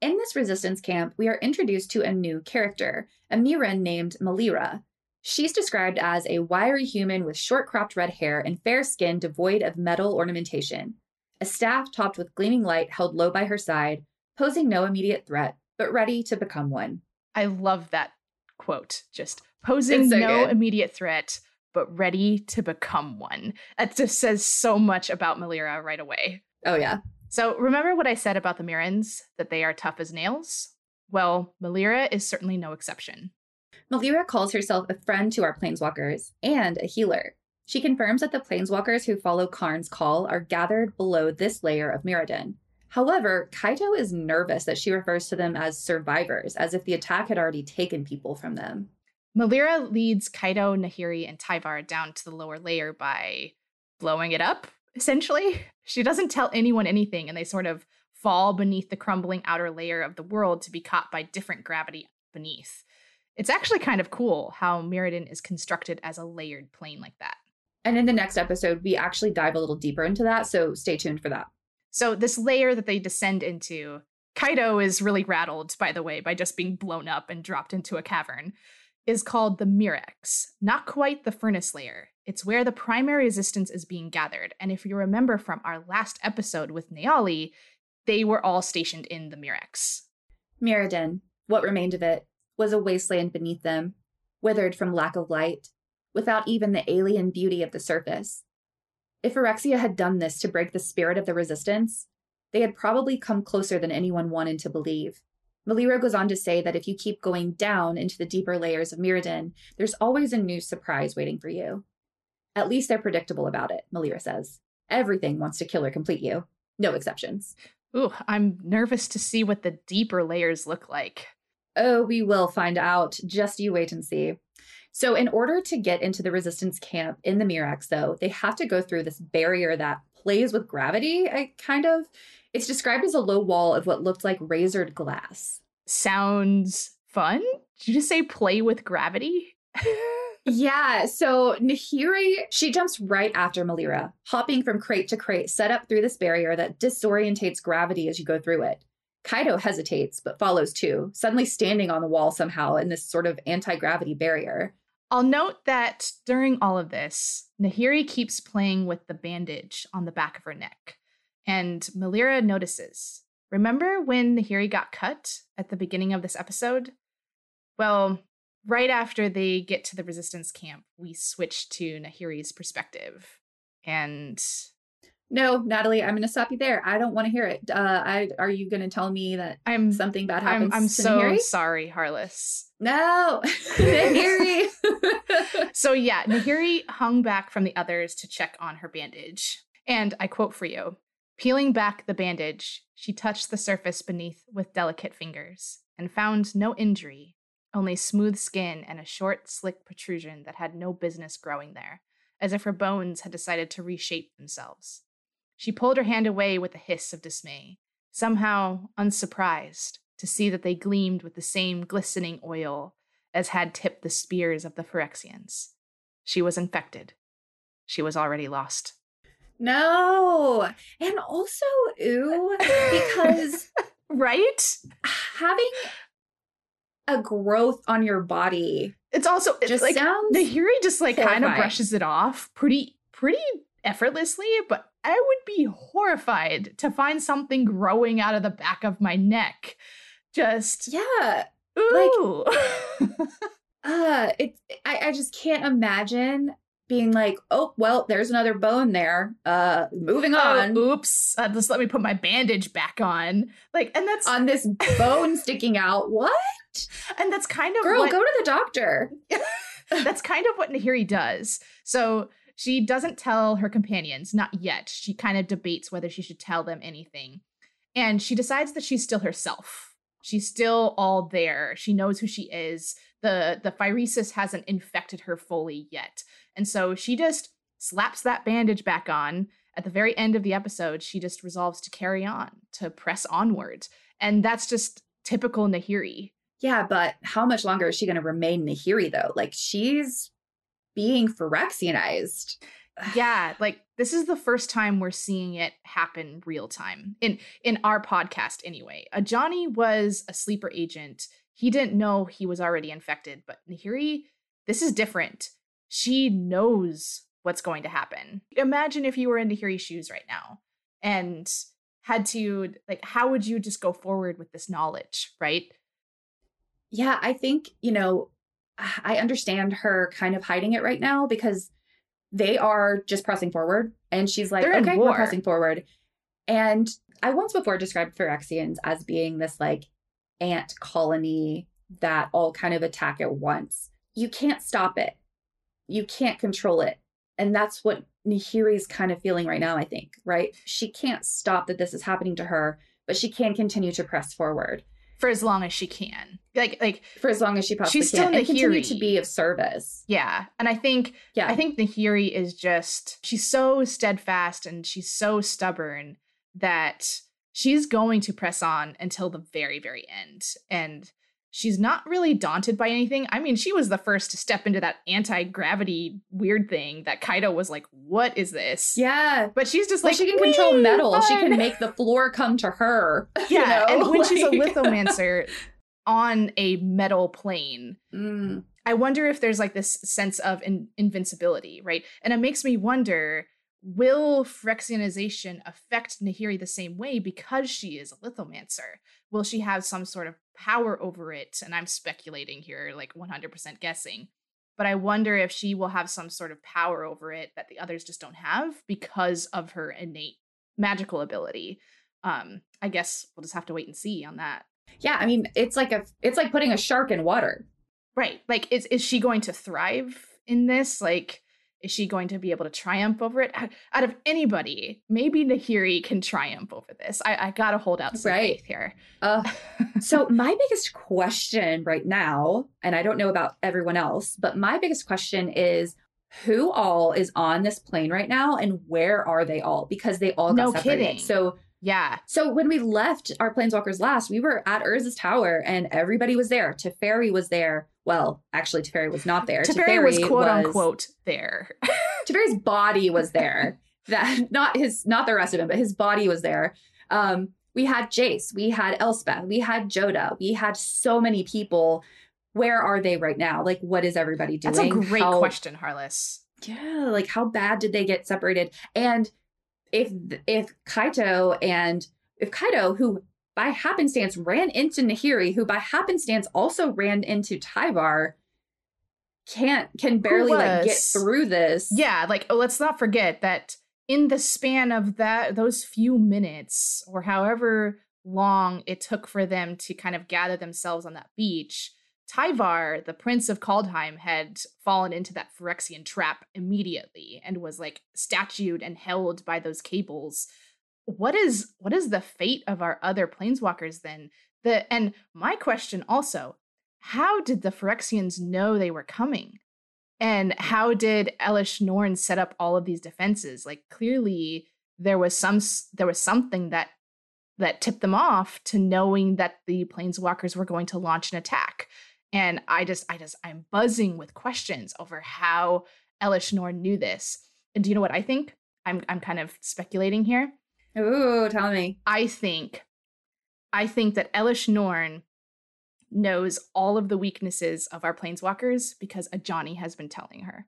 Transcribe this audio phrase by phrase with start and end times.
[0.00, 4.82] In this resistance camp, we are introduced to a new character, a Mirran named Melira.
[5.22, 9.62] She's described as a wiry human with short cropped red hair and fair skin devoid
[9.62, 10.96] of metal ornamentation.
[11.40, 14.04] A staff topped with gleaming light held low by her side,
[14.36, 17.00] posing no immediate threat, but ready to become one.
[17.34, 18.12] I love that
[18.58, 19.02] quote.
[19.12, 20.50] Just posing so no good.
[20.50, 21.40] immediate threat,
[21.72, 23.54] but ready to become one.
[23.78, 26.42] That just says so much about Melira right away.
[26.66, 26.98] Oh, yeah.
[27.28, 30.74] So remember what I said about the Mirrans, that they are tough as nails?
[31.10, 33.30] Well, Melira is certainly no exception.
[33.92, 37.34] Melira calls herself a friend to our planeswalkers and a healer.
[37.66, 42.02] She confirms that the planeswalkers who follow Karn's call are gathered below this layer of
[42.02, 42.54] Mirrodin.
[42.94, 47.26] However, Kaito is nervous that she refers to them as survivors, as if the attack
[47.26, 48.90] had already taken people from them.
[49.36, 53.50] Melira leads Kaito, Nahiri, and Tyvar down to the lower layer by
[53.98, 55.60] blowing it up, essentially.
[55.86, 57.84] She doesn't tell anyone anything, and they sort of
[58.14, 62.08] fall beneath the crumbling outer layer of the world to be caught by different gravity
[62.32, 62.84] beneath.
[63.36, 67.34] It's actually kind of cool how Mirrodin is constructed as a layered plane like that.
[67.84, 70.96] And in the next episode, we actually dive a little deeper into that, so stay
[70.96, 71.48] tuned for that.
[71.94, 74.00] So, this layer that they descend into,
[74.34, 77.96] Kaito is really rattled, by the way, by just being blown up and dropped into
[77.96, 78.52] a cavern,
[79.06, 82.08] is called the Mirrex, not quite the furnace layer.
[82.26, 84.56] It's where the primary resistance is being gathered.
[84.58, 87.52] And if you remember from our last episode with Naali,
[88.06, 90.00] they were all stationed in the Mirrex.
[90.60, 92.26] Mirrodin, what remained of it,
[92.58, 93.94] was a wasteland beneath them,
[94.42, 95.68] withered from lack of light,
[96.12, 98.42] without even the alien beauty of the surface.
[99.24, 102.08] If Phyrexia had done this to break the spirit of the resistance,
[102.52, 105.22] they had probably come closer than anyone wanted to believe.
[105.66, 108.92] Melira goes on to say that if you keep going down into the deeper layers
[108.92, 111.84] of Mirrodin, there's always a new surprise waiting for you.
[112.54, 114.60] At least they're predictable about it, Melira says.
[114.90, 116.44] Everything wants to kill or complete you.
[116.78, 117.56] No exceptions.
[117.96, 121.28] Ooh, I'm nervous to see what the deeper layers look like.
[121.76, 123.18] Oh, we will find out.
[123.24, 124.34] Just you wait and see.
[124.96, 128.54] So, in order to get into the resistance camp in the Mirrex, though, they have
[128.54, 131.28] to go through this barrier that plays with gravity.
[131.28, 132.04] I kind of,
[132.52, 135.60] it's described as a low wall of what looked like razored glass.
[135.84, 137.42] Sounds fun.
[137.80, 139.56] Did you just say play with gravity?
[140.44, 141.06] yeah.
[141.06, 146.02] So Nahiri, she jumps right after Melira, hopping from crate to crate, set up through
[146.02, 148.84] this barrier that disorientates gravity as you go through it.
[149.24, 153.40] Kaito hesitates, but follows too, suddenly standing on the wall somehow in this sort of
[153.44, 154.72] anti gravity barrier.
[155.14, 160.10] I'll note that during all of this, Nahiri keeps playing with the bandage on the
[160.10, 160.96] back of her neck,
[161.46, 163.22] and Melira notices.
[163.52, 166.94] Remember when Nahiri got cut at the beginning of this episode?
[167.78, 168.18] Well,
[168.66, 173.38] right after they get to the resistance camp, we switch to Nahiri's perspective.
[173.86, 174.44] And
[175.30, 176.82] no, Natalie, I'm going to stop you there.
[176.84, 177.70] I don't want to hear it.
[177.70, 180.72] Uh, I are you going to tell me that I'm something bad happens?
[180.72, 181.40] I'm, I'm so Nahiri?
[181.40, 182.70] sorry, Harless.
[182.78, 183.40] No,
[183.76, 184.68] Nahiri.
[185.72, 190.26] so yeah, Nahiri hung back from the others to check on her bandage, and I
[190.26, 190.98] quote for you:
[191.38, 196.74] "Peeling back the bandage, she touched the surface beneath with delicate fingers and found no
[196.76, 197.34] injury,
[197.72, 202.02] only smooth skin and a short, slick protrusion that had no business growing there."
[202.40, 205.02] As if her bones had decided to reshape themselves.
[205.56, 207.78] She pulled her hand away with a hiss of dismay,
[208.10, 212.94] somehow unsurprised to see that they gleamed with the same glistening oil
[213.32, 215.70] as had tipped the spears of the Phyrexians.
[216.24, 217.14] She was infected.
[217.86, 218.94] She was already lost.
[219.58, 220.70] No.
[221.00, 221.66] And also,
[222.02, 223.68] ooh, because.
[224.08, 224.78] right?
[225.38, 225.70] Having
[227.08, 228.94] a growth on your body.
[229.12, 233.38] It's also just like sounds Nahiri just like kind of brushes it off pretty pretty
[233.84, 239.00] effortlessly, but I would be horrified to find something growing out of the back of
[239.00, 239.76] my neck.
[240.34, 241.44] Just yeah,
[241.78, 242.44] ooh.
[242.98, 243.10] like
[243.84, 244.58] uh, it.
[244.84, 246.54] I, I just can't imagine
[246.88, 249.34] being like, oh well, there's another bone there.
[249.44, 250.76] Uh, moving oh, on.
[250.76, 251.34] Oh, oops.
[251.38, 253.50] Uh, just let me put my bandage back on.
[253.72, 254.66] Like, and that's on this
[254.98, 256.10] bone sticking out.
[256.10, 256.32] What?
[257.18, 258.00] And that's kind of girl.
[258.00, 258.10] What...
[258.10, 259.12] Go to the doctor.
[259.90, 261.60] that's kind of what Nahiri does.
[261.84, 264.88] So she doesn't tell her companions, not yet.
[264.88, 267.40] She kind of debates whether she should tell them anything.
[267.94, 269.94] And she decides that she's still herself.
[270.22, 271.74] She's still all there.
[271.76, 272.94] She knows who she is.
[273.22, 276.22] The the phyresis hasn't infected her fully yet.
[276.56, 279.48] And so she just slaps that bandage back on.
[279.76, 283.26] At the very end of the episode, she just resolves to carry on, to press
[283.26, 283.88] onward.
[284.20, 286.32] And that's just typical Nahiri.
[286.60, 289.32] Yeah, but how much longer is she going to remain Nahiri though?
[289.34, 290.30] Like she's
[290.94, 292.56] being Phyrexianized.
[293.14, 297.78] yeah, like this is the first time we're seeing it happen real time in in
[297.84, 299.06] our podcast anyway.
[299.12, 301.26] Uh, Ajani was a sleeper agent.
[301.52, 304.24] He didn't know he was already infected, but Nahiri,
[304.66, 305.50] this is different.
[305.88, 308.40] She knows what's going to happen.
[308.56, 310.60] Imagine if you were in Nahiri's shoes right now
[311.02, 311.52] and
[312.02, 315.64] had to like how would you just go forward with this knowledge, right?
[316.90, 318.30] Yeah, I think, you know,
[319.04, 321.70] I understand her kind of hiding it right now because
[322.32, 323.92] they are just pressing forward.
[324.10, 325.84] And she's like, They're okay, we're pressing forward.
[326.46, 326.88] And
[327.22, 329.84] I once before described Phyrexians as being this like
[330.40, 331.68] ant colony
[332.00, 333.90] that all kind of attack at once.
[334.14, 335.16] You can't stop it,
[335.88, 336.98] you can't control it.
[337.38, 340.54] And that's what Nahiri's kind of feeling right now, I think, right?
[340.64, 344.32] She can't stop that this is happening to her, but she can continue to press
[344.32, 344.84] forward
[345.18, 346.38] For as long as she can.
[346.54, 348.02] Like like for as long as she possibly can.
[348.02, 348.88] She's still can continue Nahiri.
[348.88, 350.04] to be of service.
[350.06, 350.46] yeah.
[350.58, 351.48] And I think Yeah.
[351.48, 356.16] I think Nahiri is just she's so steadfast and she's so stubborn
[356.54, 357.20] that
[357.52, 360.42] she's going to press on until the very, very end.
[360.70, 361.10] And
[361.56, 363.28] she's not really daunted by anything.
[363.30, 367.54] I mean, she was the first to step into that anti-gravity weird thing that Kaito
[367.54, 369.48] was like, "What is this?" yeah.
[369.54, 371.20] But she's just Like like she can control "Whee, metal.
[371.20, 373.28] She can make the floor come to her.
[373.48, 373.94] you Yeah, know?
[374.00, 375.48] and when she's a Like- lithomancer
[376.06, 378.64] on a metal plane, Mm.
[378.86, 382.04] I wonder if there's like this sense of in- invincibility, right?
[382.22, 383.46] And it makes me wonder
[383.84, 388.98] will Phyrexianization affect Nahiri the same way because she is a lithomancer?
[389.30, 391.60] Will she have some sort of power over it?
[391.62, 394.28] And I'm speculating here, like 100% guessing.
[394.76, 397.78] But I wonder if she will have some sort of power over it that the
[397.78, 400.36] others just don't have because of her innate
[400.78, 401.78] magical ability.
[402.24, 404.64] Um, I guess we'll just have to wait and see on that.
[404.98, 407.66] Yeah, I mean, it's like a it's like putting a shark in water.
[408.16, 408.40] Right.
[408.48, 411.00] Like, is is she going to thrive in this?
[411.00, 411.42] Like,
[411.84, 413.52] is she going to be able to triumph over it?
[413.54, 417.20] Out- of anybody, maybe Nahiri can triumph over this.
[417.24, 418.56] I, I gotta hold out some Right.
[418.56, 418.94] faith here.
[419.22, 419.42] Uh,
[420.00, 424.78] so my biggest question right now, and I don't know about everyone else, but my
[424.78, 425.94] biggest question is
[426.44, 429.86] who all is on this plane right now and where are they all?
[429.88, 431.02] Because they all got No separated.
[431.04, 431.18] kidding.
[431.20, 432.18] So Yeah.
[432.26, 436.48] So when we left our planeswalkers last, we were at Urza's tower and everybody was
[436.48, 436.72] there.
[436.72, 437.88] Teferi was there.
[438.04, 439.62] Well, actually, Teferi was not there.
[439.62, 441.70] Teferi was quote unquote there.
[442.28, 443.78] Teferi's body was there.
[444.08, 446.74] that not his, not the rest of him, but his body was there.
[447.10, 452.04] Um, we had Jace, we had Elspeth, we had Joda, we had so many people.
[452.52, 453.64] Where are they right now?
[453.64, 454.74] Like, what is everybody doing?
[454.74, 456.44] That's a great How- question, Harless.
[456.66, 459.30] yeah like how bad did they get separated and
[459.92, 460.10] if
[460.46, 462.06] if kaito and
[462.38, 463.22] if kaito who
[463.54, 468.34] by happenstance ran into nahiri who by happenstance also ran into tyvar
[469.46, 473.76] can't can barely like get through this Yeah, like oh, let's not forget that
[474.08, 479.76] in the span of that those few minutes or however long it took for them
[479.76, 481.92] to kind of gather themselves on that beach,
[482.30, 488.00] Tyvar, the prince of Kaldheim, had fallen into that Phyrexian trap immediately and was like
[488.14, 490.48] statued and held by those cables.
[491.06, 494.30] What is what is the fate of our other planeswalkers then?
[494.62, 496.56] The and my question also,
[497.00, 499.58] how did the Phyrexians know they were coming?
[500.20, 503.66] And how did Elish Norn set up all of these defenses?
[503.66, 504.66] Like clearly
[504.98, 505.60] there was some
[505.92, 506.88] there was something that
[507.58, 511.88] that tipped them off to knowing that the planeswalkers were going to launch an attack.
[512.32, 515.84] And I just I just I'm buzzing with questions over how
[516.22, 517.38] Elish Norn knew this.
[517.74, 518.54] And do you know what I think?
[518.86, 520.52] I'm I'm kind of speculating here.
[520.98, 522.84] Ooh tell me I think
[523.72, 525.22] I think that Elish Norn
[526.14, 530.66] knows all of the weaknesses of our planeswalkers because Ajani has been telling her.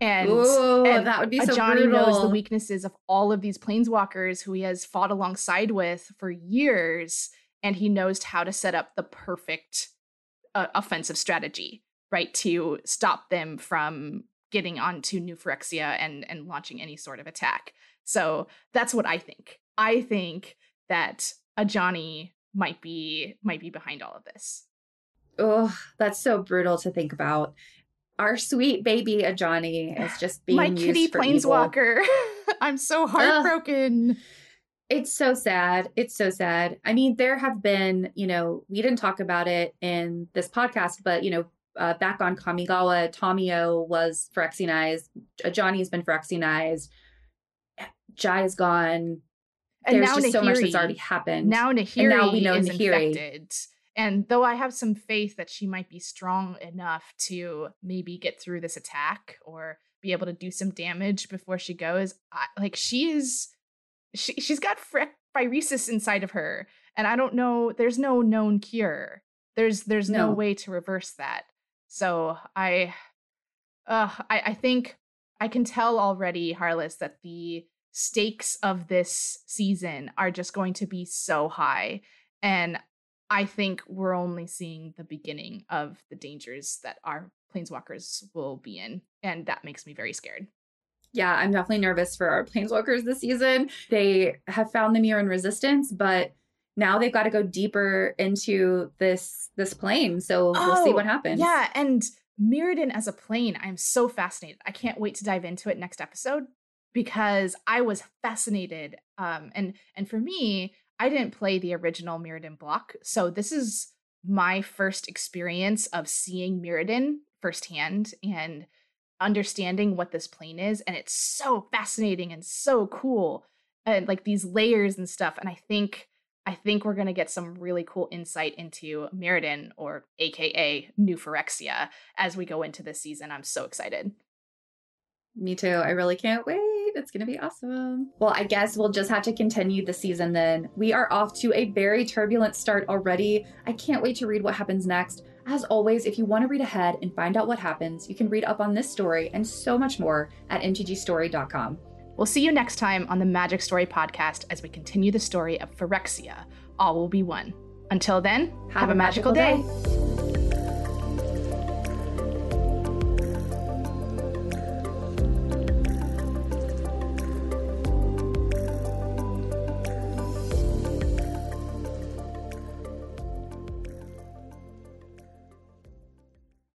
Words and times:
And, 0.00 0.30
ooh 0.30 0.84
and 0.84 1.06
that 1.06 1.20
would 1.20 1.30
be 1.30 1.40
so 1.40 1.54
Ajani 1.54 1.84
brutal 1.84 2.06
knows 2.06 2.22
the 2.22 2.28
weaknesses 2.28 2.84
of 2.84 2.92
all 3.06 3.30
of 3.30 3.40
these 3.40 3.58
planeswalkers 3.58 4.42
who 4.42 4.52
he 4.52 4.62
has 4.62 4.84
fought 4.84 5.10
alongside 5.10 5.70
with 5.70 6.10
for 6.18 6.30
years, 6.30 7.30
and 7.62 7.76
he 7.76 7.88
knows 7.88 8.22
how 8.24 8.42
to 8.42 8.52
set 8.52 8.74
up 8.74 8.96
the 8.96 9.04
perfect 9.04 9.90
uh, 10.54 10.66
offensive 10.74 11.16
strategy, 11.16 11.84
right, 12.10 12.32
to 12.34 12.78
stop 12.84 13.30
them 13.30 13.58
from 13.58 14.24
getting 14.50 14.78
onto 14.78 15.20
New 15.20 15.36
Phyrexia 15.36 15.96
and 15.98 16.28
and 16.28 16.48
launching 16.48 16.82
any 16.82 16.96
sort 16.96 17.20
of 17.20 17.26
attack. 17.26 17.72
So 18.04 18.48
that's 18.72 18.94
what 18.94 19.06
I 19.06 19.18
think. 19.18 19.60
I 19.78 20.02
think 20.02 20.56
that 20.88 21.32
a 21.56 21.64
Ajani 21.64 22.32
might 22.54 22.80
be 22.80 23.36
might 23.42 23.60
be 23.60 23.70
behind 23.70 24.02
all 24.02 24.14
of 24.14 24.24
this. 24.24 24.66
oh 25.38 25.76
that's 25.98 26.18
so 26.20 26.42
brutal 26.42 26.76
to 26.78 26.90
think 26.90 27.12
about 27.12 27.54
our 28.18 28.36
sweet 28.36 28.84
baby 28.84 29.22
Ajani 29.22 29.98
is 29.98 30.18
just 30.18 30.44
being 30.44 30.56
My 30.58 30.66
used 30.66 30.84
kitty 30.84 31.06
for 31.08 31.22
evil. 31.24 31.50
planeswalker. 31.50 32.02
I'm 32.60 32.76
so 32.76 33.06
heartbroken. 33.06 34.18
It's 34.90 35.10
so 35.12 35.32
sad. 35.32 35.88
It's 35.96 36.14
so 36.14 36.28
sad. 36.28 36.78
I 36.84 36.92
mean, 36.92 37.16
there 37.16 37.38
have 37.38 37.62
been, 37.62 38.12
you 38.14 38.26
know, 38.26 38.64
we 38.68 38.82
didn't 38.82 38.98
talk 38.98 39.20
about 39.20 39.48
it 39.48 39.74
in 39.80 40.28
this 40.34 40.48
podcast, 40.48 41.02
but, 41.02 41.22
you 41.24 41.30
know, 41.30 41.44
uh, 41.78 41.94
back 41.94 42.20
on 42.20 42.36
Kamigawa, 42.36 43.10
Tamiyo 43.16 43.88
was 43.88 44.28
Phyrexianized. 44.36 45.08
Ajani's 45.44 45.88
been 45.88 46.02
Phyrexianized. 46.02 46.90
Jai 48.14 48.44
is 48.44 48.54
gone. 48.54 49.20
And 49.84 49.96
There's 49.96 50.06
now 50.08 50.14
just 50.16 50.32
so 50.32 50.42
much 50.42 50.58
that's 50.60 50.74
already 50.74 50.94
happened. 50.94 51.48
Now 51.48 51.72
Nahiri 51.72 52.08
now 52.08 52.32
we 52.32 52.40
know 52.40 52.54
is 52.54 52.68
Nahiri. 52.68 53.08
infected. 53.08 53.52
And 53.96 54.26
though 54.28 54.42
I 54.42 54.54
have 54.54 54.72
some 54.72 54.94
faith 54.94 55.36
that 55.36 55.50
she 55.50 55.66
might 55.66 55.88
be 55.90 55.98
strong 55.98 56.56
enough 56.60 57.12
to 57.26 57.68
maybe 57.82 58.16
get 58.16 58.40
through 58.40 58.60
this 58.60 58.76
attack 58.76 59.36
or 59.44 59.78
be 60.00 60.12
able 60.12 60.26
to 60.26 60.32
do 60.32 60.50
some 60.50 60.70
damage 60.70 61.28
before 61.28 61.58
she 61.58 61.74
goes, 61.74 62.14
I, 62.32 62.46
like 62.58 62.76
she 62.76 63.10
is, 63.10 63.48
she 64.14 64.34
she's 64.34 64.60
got 64.60 64.78
phyresis 65.36 65.88
inside 65.88 66.24
of 66.24 66.32
her, 66.32 66.68
and 66.96 67.06
I 67.06 67.16
don't 67.16 67.34
know. 67.34 67.72
There's 67.72 67.98
no 67.98 68.20
known 68.22 68.60
cure. 68.60 69.22
There's 69.56 69.82
there's 69.82 70.08
no, 70.08 70.28
no 70.28 70.32
way 70.32 70.54
to 70.54 70.70
reverse 70.70 71.12
that. 71.18 71.42
So 71.88 72.38
I, 72.56 72.94
uh, 73.86 74.08
I 74.30 74.42
I 74.46 74.54
think 74.54 74.96
I 75.40 75.48
can 75.48 75.64
tell 75.64 75.98
already, 75.98 76.52
Harless, 76.52 76.96
that 76.96 77.18
the 77.22 77.66
stakes 77.92 78.56
of 78.62 78.88
this 78.88 79.38
season 79.46 80.10
are 80.16 80.30
just 80.30 80.54
going 80.54 80.72
to 80.74 80.86
be 80.86 81.04
so 81.04 81.48
high. 81.48 82.00
And 82.42 82.78
I 83.30 83.44
think 83.44 83.82
we're 83.86 84.14
only 84.14 84.46
seeing 84.46 84.94
the 84.96 85.04
beginning 85.04 85.64
of 85.70 86.02
the 86.10 86.16
dangers 86.16 86.80
that 86.82 86.98
our 87.04 87.30
planeswalkers 87.54 88.24
will 88.34 88.56
be 88.56 88.78
in. 88.78 89.02
And 89.22 89.46
that 89.46 89.62
makes 89.62 89.86
me 89.86 89.94
very 89.94 90.12
scared. 90.12 90.46
Yeah, 91.12 91.34
I'm 91.34 91.52
definitely 91.52 91.78
nervous 91.78 92.16
for 92.16 92.28
our 92.30 92.44
planeswalkers 92.44 93.04
this 93.04 93.20
season. 93.20 93.68
They 93.90 94.36
have 94.48 94.72
found 94.72 94.96
the 94.96 95.00
Mirran 95.00 95.28
resistance, 95.28 95.92
but 95.92 96.34
now 96.74 96.98
they've 96.98 97.12
got 97.12 97.24
to 97.24 97.30
go 97.30 97.42
deeper 97.42 98.14
into 98.18 98.90
this 98.98 99.50
this 99.56 99.74
plane. 99.74 100.22
So 100.22 100.54
oh, 100.56 100.66
we'll 100.66 100.84
see 100.84 100.90
oh, 100.90 100.94
what 100.94 101.04
oh, 101.04 101.08
happens. 101.08 101.38
Yeah, 101.38 101.68
and 101.74 102.02
Mirrodin 102.40 102.90
as 102.90 103.06
a 103.06 103.12
plane, 103.12 103.58
I'm 103.62 103.76
so 103.76 104.08
fascinated. 104.08 104.62
I 104.64 104.70
can't 104.70 104.98
wait 104.98 105.16
to 105.16 105.24
dive 105.24 105.44
into 105.44 105.68
it 105.68 105.78
next 105.78 106.00
episode 106.00 106.44
because 106.92 107.54
I 107.66 107.80
was 107.80 108.04
fascinated. 108.22 108.96
Um, 109.18 109.50
and 109.54 109.74
and 109.96 110.08
for 110.08 110.18
me, 110.18 110.74
I 110.98 111.08
didn't 111.08 111.36
play 111.36 111.58
the 111.58 111.74
original 111.74 112.18
Mirrodin 112.18 112.58
block, 112.58 112.94
so 113.02 113.30
this 113.30 113.52
is 113.52 113.88
my 114.24 114.62
first 114.62 115.08
experience 115.08 115.86
of 115.88 116.08
seeing 116.08 116.60
Mirrodin 116.60 117.16
firsthand 117.40 118.14
and 118.22 118.66
understanding 119.20 119.96
what 119.96 120.12
this 120.12 120.26
plane 120.26 120.58
is, 120.58 120.80
and 120.82 120.96
it's 120.96 121.12
so 121.12 121.68
fascinating 121.72 122.32
and 122.32 122.44
so 122.44 122.86
cool, 122.86 123.44
and 123.86 124.06
like 124.08 124.24
these 124.24 124.44
layers 124.44 124.98
and 124.98 125.08
stuff. 125.08 125.38
And 125.38 125.48
I 125.48 125.58
think 125.68 126.08
I 126.44 126.54
think 126.54 126.84
we're 126.84 126.94
gonna 126.94 127.12
get 127.12 127.30
some 127.30 127.54
really 127.54 127.84
cool 127.84 128.08
insight 128.10 128.54
into 128.56 129.08
Mirrodin, 129.14 129.70
or 129.76 130.04
AKA 130.18 130.90
New 130.96 131.16
Phyrexia, 131.16 131.88
as 132.16 132.36
we 132.36 132.44
go 132.44 132.62
into 132.62 132.82
this 132.82 133.00
season. 133.00 133.30
I'm 133.30 133.44
so 133.44 133.64
excited. 133.64 134.12
Me 135.34 135.54
too. 135.54 135.68
I 135.68 135.90
really 135.90 136.16
can't 136.16 136.46
wait. 136.46 136.71
It's 136.94 137.10
going 137.10 137.20
to 137.20 137.26
be 137.26 137.38
awesome. 137.38 138.10
Well, 138.18 138.32
I 138.34 138.44
guess 138.44 138.76
we'll 138.76 138.90
just 138.90 139.10
have 139.10 139.22
to 139.22 139.32
continue 139.32 139.84
the 139.84 139.92
season 139.92 140.32
then. 140.32 140.68
We 140.76 140.92
are 140.92 141.12
off 141.12 141.34
to 141.40 141.52
a 141.54 141.70
very 141.70 142.04
turbulent 142.04 142.56
start 142.56 142.88
already. 142.88 143.46
I 143.66 143.72
can't 143.72 144.02
wait 144.02 144.16
to 144.16 144.26
read 144.26 144.42
what 144.42 144.54
happens 144.54 144.86
next. 144.86 145.24
As 145.46 145.64
always, 145.64 146.06
if 146.06 146.18
you 146.18 146.24
want 146.24 146.42
to 146.42 146.48
read 146.48 146.60
ahead 146.60 146.96
and 147.02 147.14
find 147.14 147.36
out 147.36 147.48
what 147.48 147.58
happens, 147.58 148.08
you 148.08 148.14
can 148.14 148.28
read 148.28 148.44
up 148.44 148.60
on 148.60 148.74
this 148.74 148.90
story 148.90 149.30
and 149.32 149.46
so 149.46 149.76
much 149.76 149.98
more 149.98 150.30
at 150.50 150.62
mtgstory.com. 150.62 151.78
We'll 152.16 152.26
see 152.26 152.44
you 152.44 152.52
next 152.52 152.76
time 152.76 153.06
on 153.08 153.18
the 153.18 153.24
Magic 153.24 153.62
Story 153.62 153.86
podcast 153.86 154.44
as 154.50 154.62
we 154.62 154.68
continue 154.68 155.10
the 155.10 155.18
story 155.18 155.60
of 155.60 155.74
Phyrexia. 155.76 156.44
All 156.78 156.94
will 156.94 157.08
be 157.08 157.22
one. 157.22 157.54
Until 157.90 158.20
then, 158.20 158.52
have, 158.70 158.82
have 158.82 158.90
a, 158.90 158.94
magical, 158.94 159.32
magical 159.32 159.62
day. 159.92 160.06
day. 160.06 160.11